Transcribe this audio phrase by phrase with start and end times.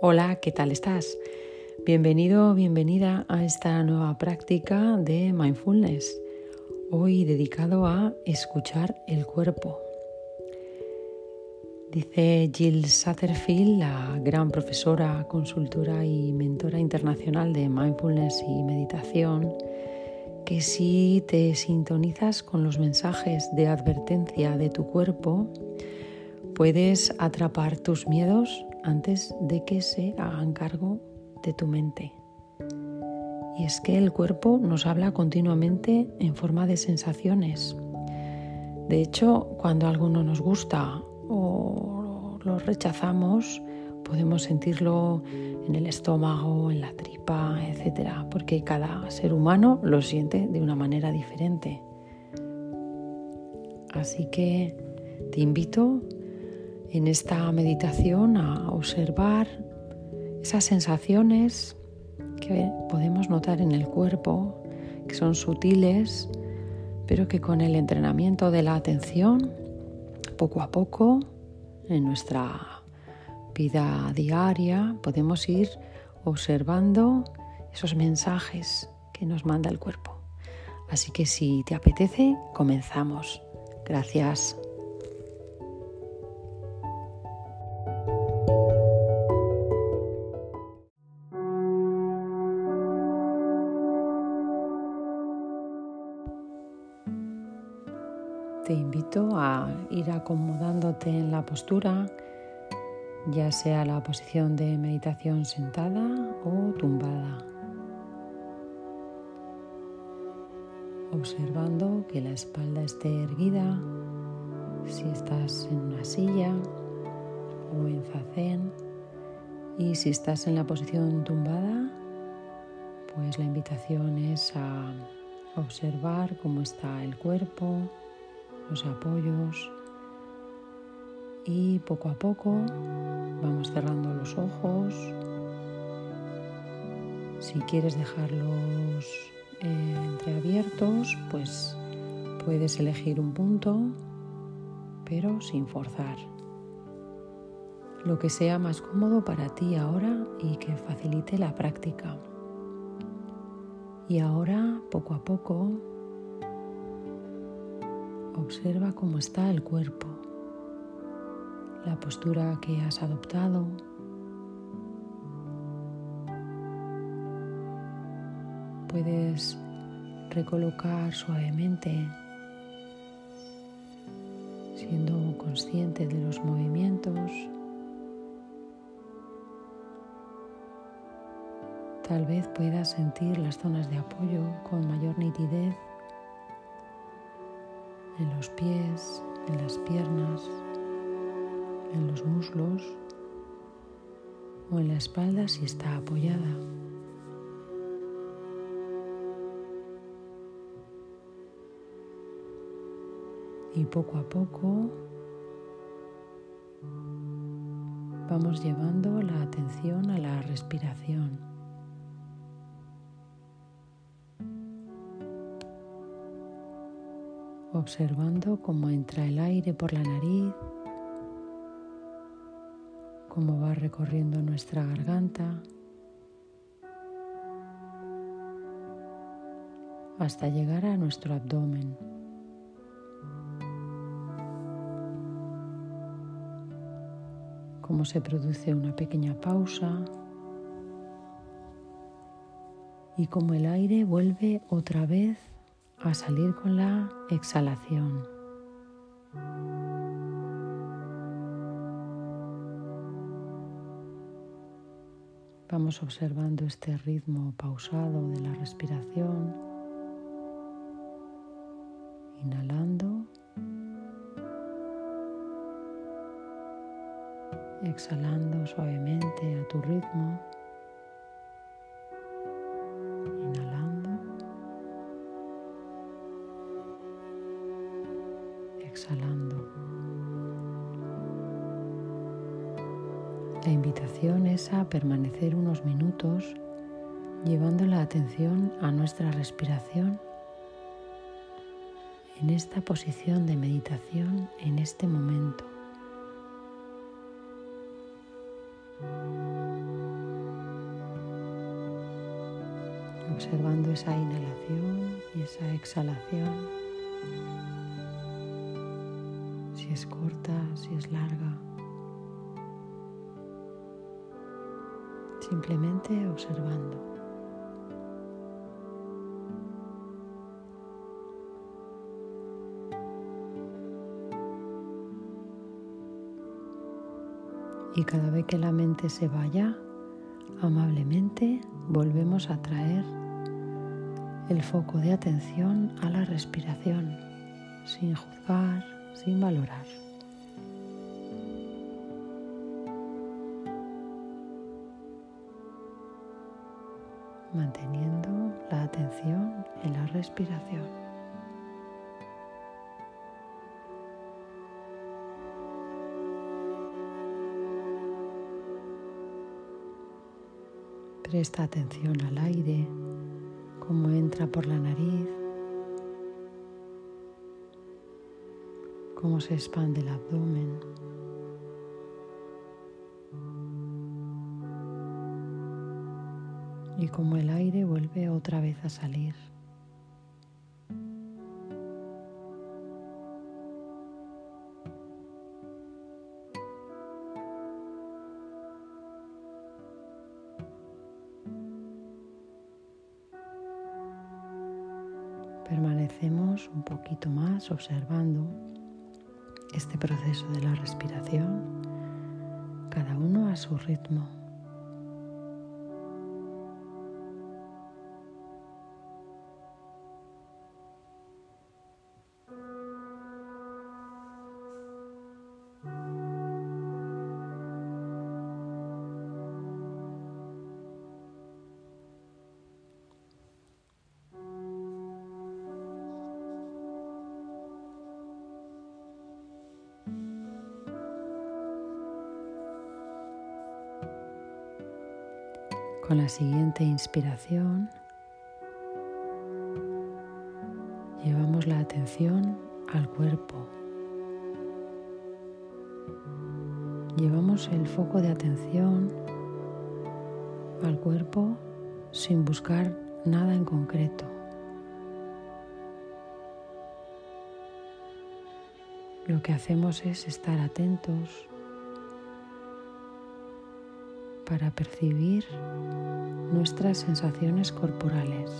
[0.00, 1.18] Hola, ¿qué tal estás?
[1.84, 6.20] Bienvenido, bienvenida a esta nueva práctica de mindfulness,
[6.92, 9.80] hoy dedicado a escuchar el cuerpo.
[11.90, 19.52] Dice Jill Satterfield, la gran profesora, consultora y mentora internacional de mindfulness y meditación,
[20.46, 25.48] que si te sintonizas con los mensajes de advertencia de tu cuerpo,
[26.54, 31.00] puedes atrapar tus miedos antes de que se hagan cargo
[31.42, 32.12] de tu mente.
[33.58, 37.76] Y es que el cuerpo nos habla continuamente en forma de sensaciones.
[38.88, 43.60] De hecho, cuando algo no nos gusta o lo rechazamos,
[44.04, 45.22] podemos sentirlo
[45.66, 48.10] en el estómago, en la tripa, etc.
[48.30, 51.82] Porque cada ser humano lo siente de una manera diferente.
[53.92, 54.76] Así que
[55.32, 56.00] te invito
[56.90, 59.46] en esta meditación a observar
[60.42, 61.76] esas sensaciones
[62.40, 64.62] que podemos notar en el cuerpo,
[65.06, 66.28] que son sutiles,
[67.06, 69.52] pero que con el entrenamiento de la atención,
[70.36, 71.20] poco a poco,
[71.88, 72.82] en nuestra
[73.54, 75.68] vida diaria, podemos ir
[76.24, 77.24] observando
[77.72, 80.18] esos mensajes que nos manda el cuerpo.
[80.90, 83.42] Así que si te apetece, comenzamos.
[83.84, 84.56] Gracias.
[98.68, 102.06] Te invito a ir acomodándote en la postura,
[103.30, 107.38] ya sea la posición de meditación sentada o tumbada.
[111.12, 113.80] Observando que la espalda esté erguida,
[114.84, 116.52] si estás en una silla
[117.72, 118.70] o en zazen,
[119.78, 121.90] y si estás en la posición tumbada,
[123.14, 124.92] pues la invitación es a
[125.56, 127.88] observar cómo está el cuerpo,
[128.70, 129.70] los apoyos
[131.44, 132.54] y poco a poco
[133.42, 134.94] vamos cerrando los ojos.
[137.38, 139.06] Si quieres dejarlos
[139.60, 141.76] eh, entreabiertos, pues
[142.44, 143.78] puedes elegir un punto,
[145.04, 146.16] pero sin forzar.
[148.04, 152.16] Lo que sea más cómodo para ti ahora y que facilite la práctica.
[154.08, 155.72] Y ahora, poco a poco,
[158.38, 160.06] Observa cómo está el cuerpo,
[161.84, 163.66] la postura que has adoptado.
[168.86, 169.58] Puedes
[170.30, 172.08] recolocar suavemente,
[174.76, 177.30] siendo consciente de los movimientos.
[182.06, 185.74] Tal vez puedas sentir las zonas de apoyo con mayor nitidez
[188.18, 190.50] en los pies, en las piernas,
[191.94, 192.82] en los muslos
[194.70, 196.56] o en la espalda si está apoyada.
[203.74, 204.90] Y poco a poco
[208.28, 211.47] vamos llevando la atención a la respiración.
[217.78, 220.52] Observando cómo entra el aire por la nariz,
[223.28, 225.62] cómo va recorriendo nuestra garganta
[230.18, 231.96] hasta llegar a nuestro abdomen.
[237.80, 240.04] Cómo se produce una pequeña pausa
[243.16, 245.38] y cómo el aire vuelve otra vez
[246.00, 248.22] a salir con la exhalación.
[255.70, 259.54] Vamos observando este ritmo pausado de la respiración,
[262.42, 263.26] inhalando,
[267.82, 270.40] exhalando suavemente a tu ritmo.
[284.68, 286.44] interesa permanecer unos minutos
[287.44, 290.20] llevando la atención a nuestra respiración
[292.40, 295.64] en esta posición de meditación en este momento.
[303.32, 306.68] Observando esa inhalación y esa exhalación,
[309.74, 311.67] si es corta, si es larga.
[315.48, 317.08] Simplemente observando.
[327.94, 329.76] Y cada vez que la mente se vaya,
[330.60, 333.04] amablemente volvemos a traer
[334.48, 337.16] el foco de atención a la respiración,
[337.86, 338.84] sin juzgar,
[339.14, 339.86] sin valorar.
[361.30, 362.88] Presta atención al aire,
[363.86, 365.28] cómo entra por la nariz,
[369.14, 370.80] cómo se expande el abdomen.
[376.96, 379.34] Y cómo el aire vuelve otra vez a salir.
[397.70, 398.46] Observando
[399.74, 401.82] este proceso de la respiración,
[402.90, 404.28] cada uno a su ritmo.
[436.08, 437.90] Con la siguiente inspiración
[441.22, 442.56] llevamos la atención
[442.94, 443.68] al cuerpo.
[447.18, 449.12] Llevamos el foco de atención
[450.82, 451.58] al cuerpo
[452.10, 452.90] sin buscar
[453.26, 454.24] nada en concreto.
[459.26, 461.47] Lo que hacemos es estar atentos
[464.48, 465.44] para percibir
[466.52, 468.50] nuestras sensaciones corporales.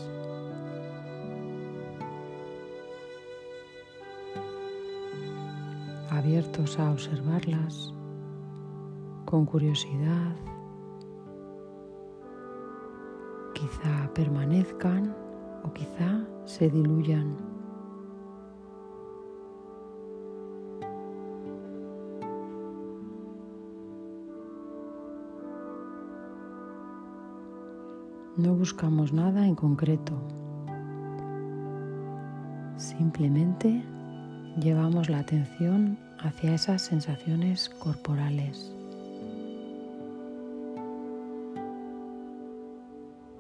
[6.11, 7.95] Abiertos a observarlas
[9.25, 10.37] con curiosidad,
[13.55, 15.15] quizá permanezcan
[15.65, 17.48] o quizá se diluyan.
[28.39, 30.13] No buscamos nada en concreto.
[32.77, 33.83] Simplemente
[34.61, 38.73] llevamos la atención hacia esas sensaciones corporales.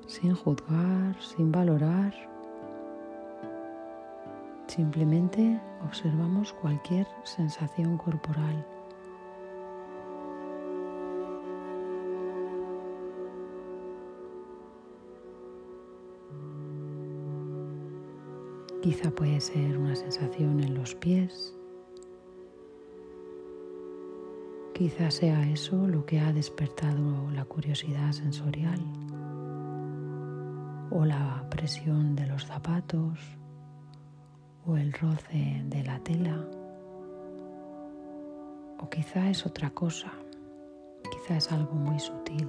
[0.09, 2.12] Sin juzgar, sin valorar.
[4.67, 8.67] Simplemente observamos cualquier sensación corporal.
[18.88, 21.54] Quizá puede ser una sensación en los pies.
[24.73, 28.80] Quizá sea eso lo que ha despertado la curiosidad sensorial
[30.90, 33.18] o la presión de los zapatos
[34.64, 36.49] o el roce de la tela.
[38.78, 40.11] O quizá es otra cosa,
[41.12, 42.49] quizá es algo muy sutil.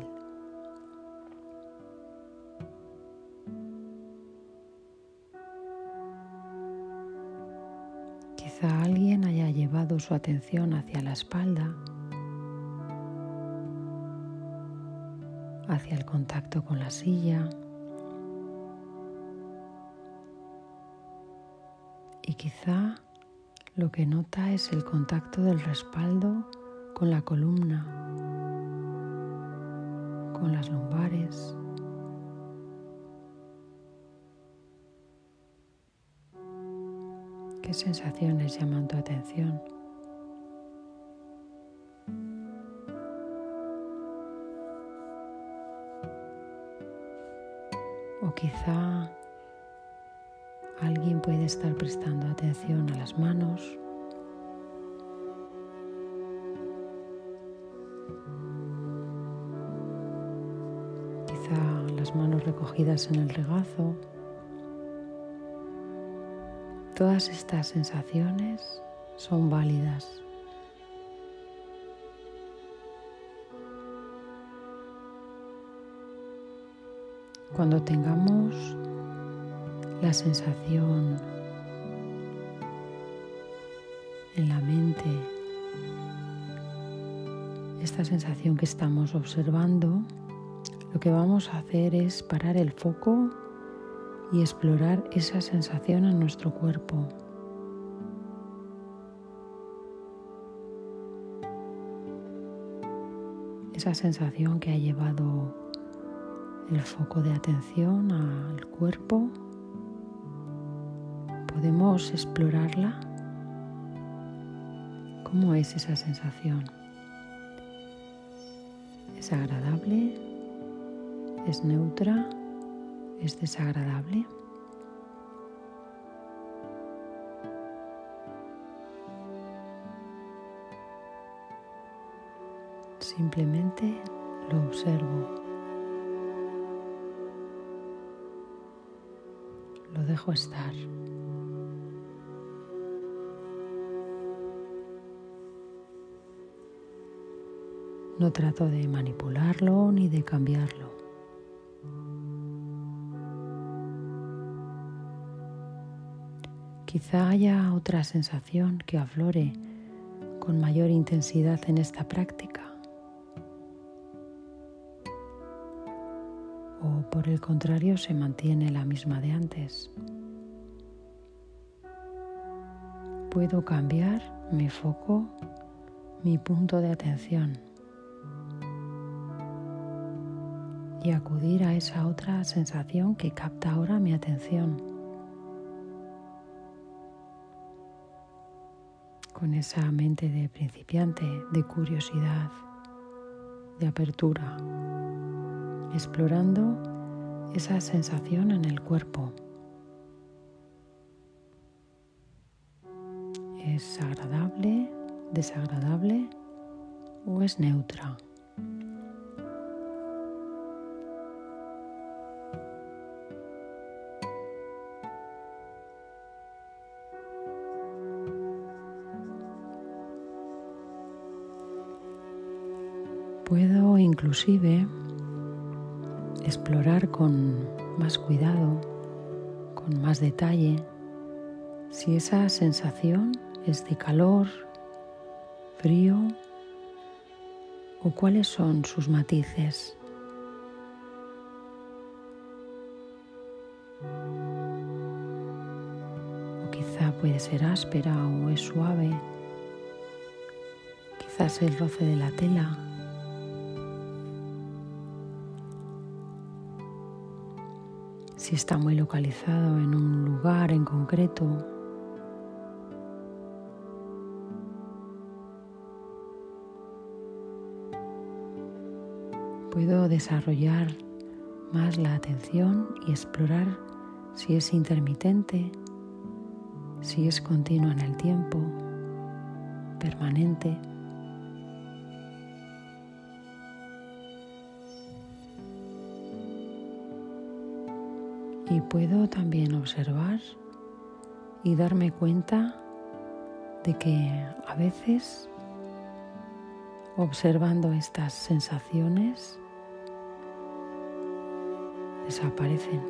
[10.09, 11.71] Su atención hacia la espalda,
[15.67, 17.47] hacia el contacto con la silla
[22.23, 22.95] y quizá
[23.75, 26.49] lo que nota es el contacto del respaldo
[26.95, 27.85] con la columna,
[30.33, 31.55] con las lumbares.
[37.61, 39.78] ¿Qué sensaciones llaman tu atención?
[48.39, 49.09] Quizá
[50.81, 53.77] alguien puede estar prestando atención a las manos.
[61.27, 63.93] Quizá las manos recogidas en el regazo.
[66.95, 68.81] Todas estas sensaciones
[69.17, 70.23] son válidas.
[77.55, 78.55] Cuando tengamos
[80.01, 81.17] la sensación
[84.35, 85.09] en la mente,
[87.81, 90.01] esta sensación que estamos observando,
[90.93, 93.29] lo que vamos a hacer es parar el foco
[94.31, 97.07] y explorar esa sensación en nuestro cuerpo.
[103.73, 105.68] Esa sensación que ha llevado
[106.71, 109.27] el foco de atención al cuerpo,
[111.47, 112.99] podemos explorarla.
[115.23, 116.63] ¿Cómo es esa sensación?
[119.17, 120.15] ¿Es agradable?
[121.47, 122.29] ¿Es neutra?
[123.19, 124.25] ¿Es desagradable?
[132.99, 133.99] Simplemente
[134.51, 135.48] lo observo.
[140.09, 140.73] Dejo estar.
[148.19, 150.89] No trato de manipularlo ni de cambiarlo.
[156.85, 159.53] Quizá haya otra sensación que aflore
[160.39, 162.68] con mayor intensidad en esta práctica.
[167.19, 169.91] Por el contrario se mantiene la misma de antes.
[173.29, 174.21] Puedo cambiar
[174.53, 175.27] mi foco,
[176.23, 177.57] mi punto de atención
[181.03, 184.77] y acudir a esa otra sensación que capta ahora mi atención.
[189.33, 192.49] Con esa mente de principiante, de curiosidad,
[193.77, 194.55] de apertura,
[195.93, 196.98] explorando
[197.53, 199.31] esa sensación en el cuerpo.
[203.65, 204.91] ¿Es agradable,
[205.33, 206.29] desagradable
[207.25, 208.17] o es neutra?
[223.45, 224.87] Puedo inclusive
[226.49, 227.67] explorar con
[227.99, 228.81] más cuidado,
[229.75, 230.77] con más detalle,
[231.91, 233.33] si esa sensación
[233.67, 234.47] es de calor,
[235.77, 236.17] frío
[238.01, 239.95] o cuáles son sus matices.
[246.65, 249.11] O quizá puede ser áspera o es suave.
[251.19, 252.88] Quizás el roce de la tela
[258.49, 261.45] si está muy localizado en un lugar en concreto.
[269.69, 270.87] Puedo desarrollar
[271.71, 273.67] más la atención y explorar
[274.33, 275.71] si es intermitente,
[277.01, 278.59] si es continuo en el tiempo,
[279.99, 280.75] permanente.
[288.69, 290.39] Y puedo también observar
[291.63, 292.79] y darme cuenta
[293.83, 295.49] de que a veces
[297.17, 299.59] observando estas sensaciones
[302.25, 303.01] desaparecen,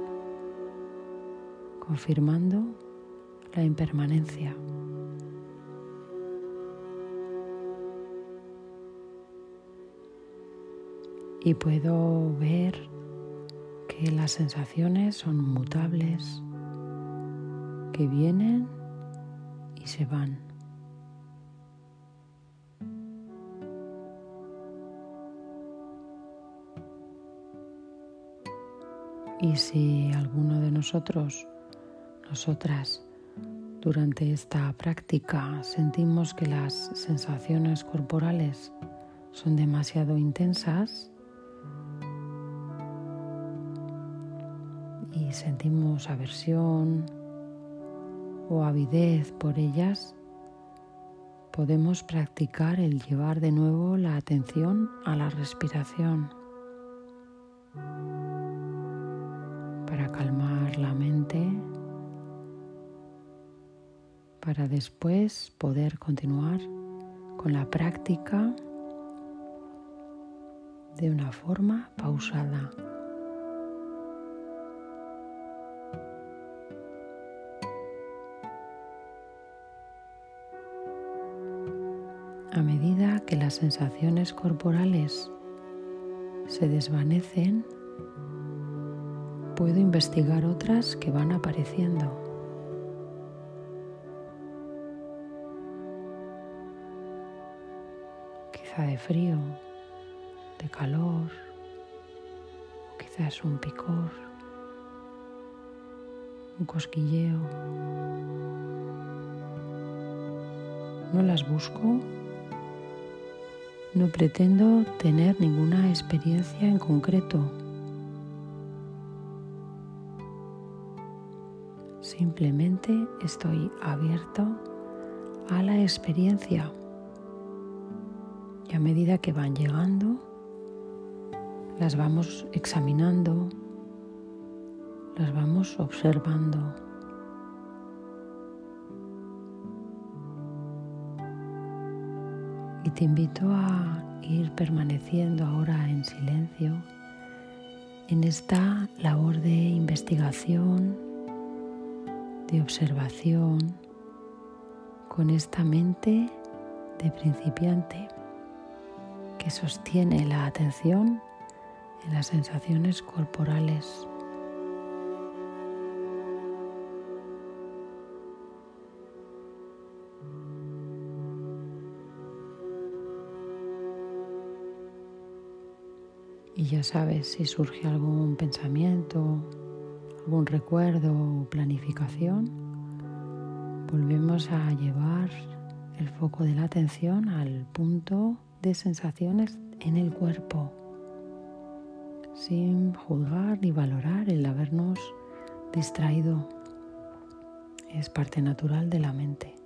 [1.86, 2.64] confirmando
[3.54, 4.56] la impermanencia.
[11.42, 12.90] Y puedo ver
[14.00, 16.42] que las sensaciones son mutables,
[17.92, 18.66] que vienen
[19.76, 20.40] y se van.
[29.42, 31.46] Y si alguno de nosotros,
[32.30, 33.06] nosotras,
[33.82, 38.72] durante esta práctica sentimos que las sensaciones corporales
[39.32, 41.12] son demasiado intensas,
[45.40, 47.06] sentimos aversión
[48.50, 50.14] o avidez por ellas,
[51.52, 56.30] podemos practicar el llevar de nuevo la atención a la respiración
[59.88, 61.42] para calmar la mente,
[64.42, 66.60] para después poder continuar
[67.38, 68.54] con la práctica
[70.98, 72.89] de una forma pausada.
[82.52, 85.30] A medida que las sensaciones corporales
[86.48, 87.64] se desvanecen,
[89.56, 92.12] puedo investigar otras que van apareciendo.
[98.52, 99.38] Quizá de frío,
[100.60, 101.30] de calor,
[102.92, 104.10] o quizás un picor,
[106.60, 107.40] un cosquilleo.
[111.14, 112.00] No las busco
[113.96, 117.40] no pretendo tener ninguna experiencia en concreto.
[122.02, 124.46] Simplemente estoy abierto
[125.50, 126.72] a la experiencia.
[128.70, 130.18] Y a medida que van llegando,
[131.80, 133.50] las vamos examinando,
[135.18, 136.89] las vamos observando.
[142.90, 146.74] Y te invito a ir permaneciendo ahora en silencio
[148.08, 150.98] en esta labor de investigación,
[152.48, 153.60] de observación,
[155.08, 156.32] con esta mente
[156.98, 158.08] de principiante
[159.38, 161.22] que sostiene la atención
[162.08, 164.08] en las sensaciones corporales.
[176.60, 179.42] Y ya sabes, si surge algún pensamiento,
[180.26, 182.52] algún recuerdo o planificación,
[183.90, 185.30] volvemos a llevar
[185.98, 190.74] el foco de la atención al punto de sensaciones en el cuerpo,
[192.34, 195.00] sin juzgar ni valorar el habernos
[195.74, 196.50] distraído.
[197.90, 199.59] Es parte natural de la mente.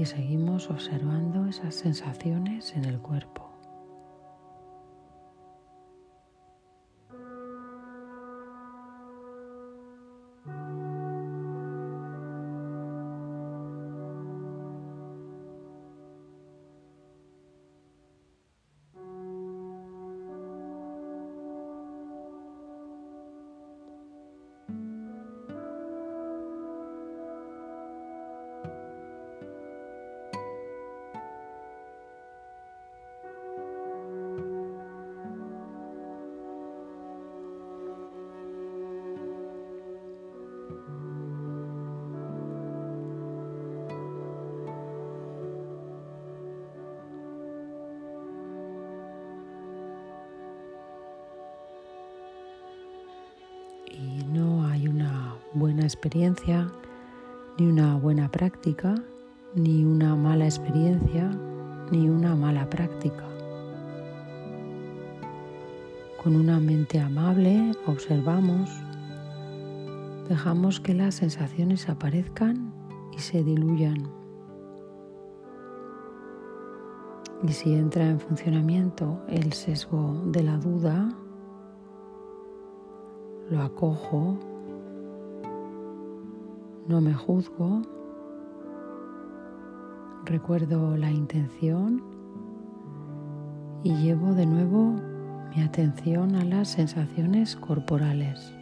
[0.00, 3.49] Y seguimos observando esas sensaciones en el cuerpo.
[55.90, 56.70] Experiencia,
[57.58, 58.94] ni una buena práctica,
[59.56, 61.28] ni una mala experiencia,
[61.90, 63.24] ni una mala práctica.
[66.22, 68.70] Con una mente amable observamos,
[70.28, 72.72] dejamos que las sensaciones aparezcan
[73.12, 74.08] y se diluyan.
[77.42, 81.08] Y si entra en funcionamiento el sesgo de la duda,
[83.50, 84.38] lo acojo
[86.88, 87.82] no me juzgo,
[90.24, 92.02] recuerdo la intención
[93.82, 94.94] y llevo de nuevo
[95.54, 98.54] mi atención a las sensaciones corporales.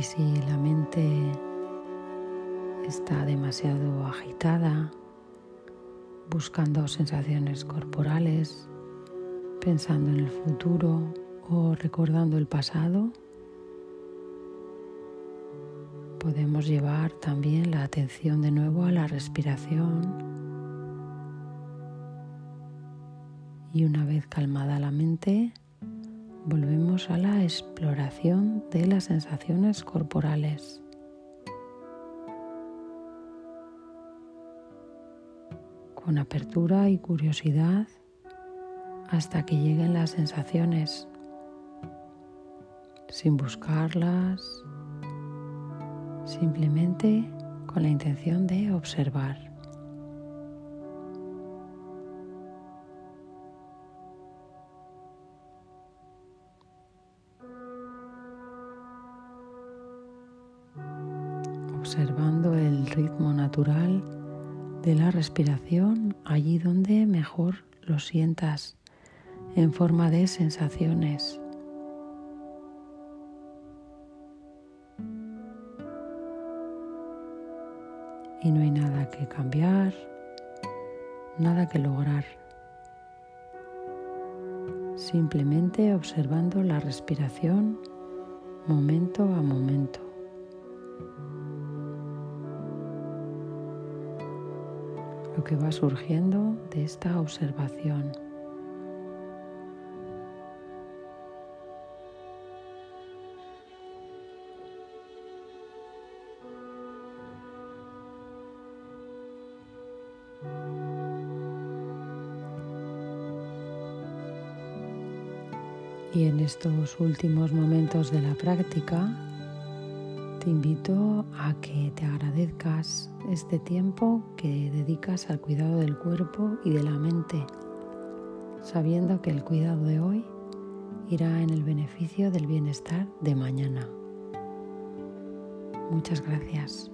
[0.00, 1.30] Y si la mente
[2.86, 4.90] está demasiado agitada,
[6.30, 8.66] buscando sensaciones corporales,
[9.60, 11.12] pensando en el futuro
[11.50, 13.12] o recordando el pasado,
[16.18, 20.02] Podemos llevar también la atención de nuevo a la respiración.
[23.72, 25.54] Y una vez calmada la mente,
[26.44, 30.82] volvemos a la exploración de las sensaciones corporales.
[35.94, 37.86] Con apertura y curiosidad
[39.08, 41.06] hasta que lleguen las sensaciones,
[43.08, 44.40] sin buscarlas,
[46.24, 47.28] simplemente
[47.66, 49.49] con la intención de observar.
[61.92, 64.00] Observando el ritmo natural
[64.80, 68.76] de la respiración allí donde mejor lo sientas
[69.56, 71.40] en forma de sensaciones.
[78.42, 79.92] y no hay nada que cambiar,
[81.38, 82.24] nada que lograr.
[84.94, 87.80] Simplemente observando la respiración
[88.68, 90.10] momento a momento.
[95.40, 98.12] Lo que va surgiendo de esta observación.
[116.12, 119.08] Y en estos últimos momentos de la práctica,
[120.40, 126.70] te invito a que te agradezcas este tiempo que dedicas al cuidado del cuerpo y
[126.70, 127.46] de la mente,
[128.62, 130.24] sabiendo que el cuidado de hoy
[131.08, 133.88] irá en el beneficio del bienestar de mañana.
[135.90, 136.89] Muchas gracias.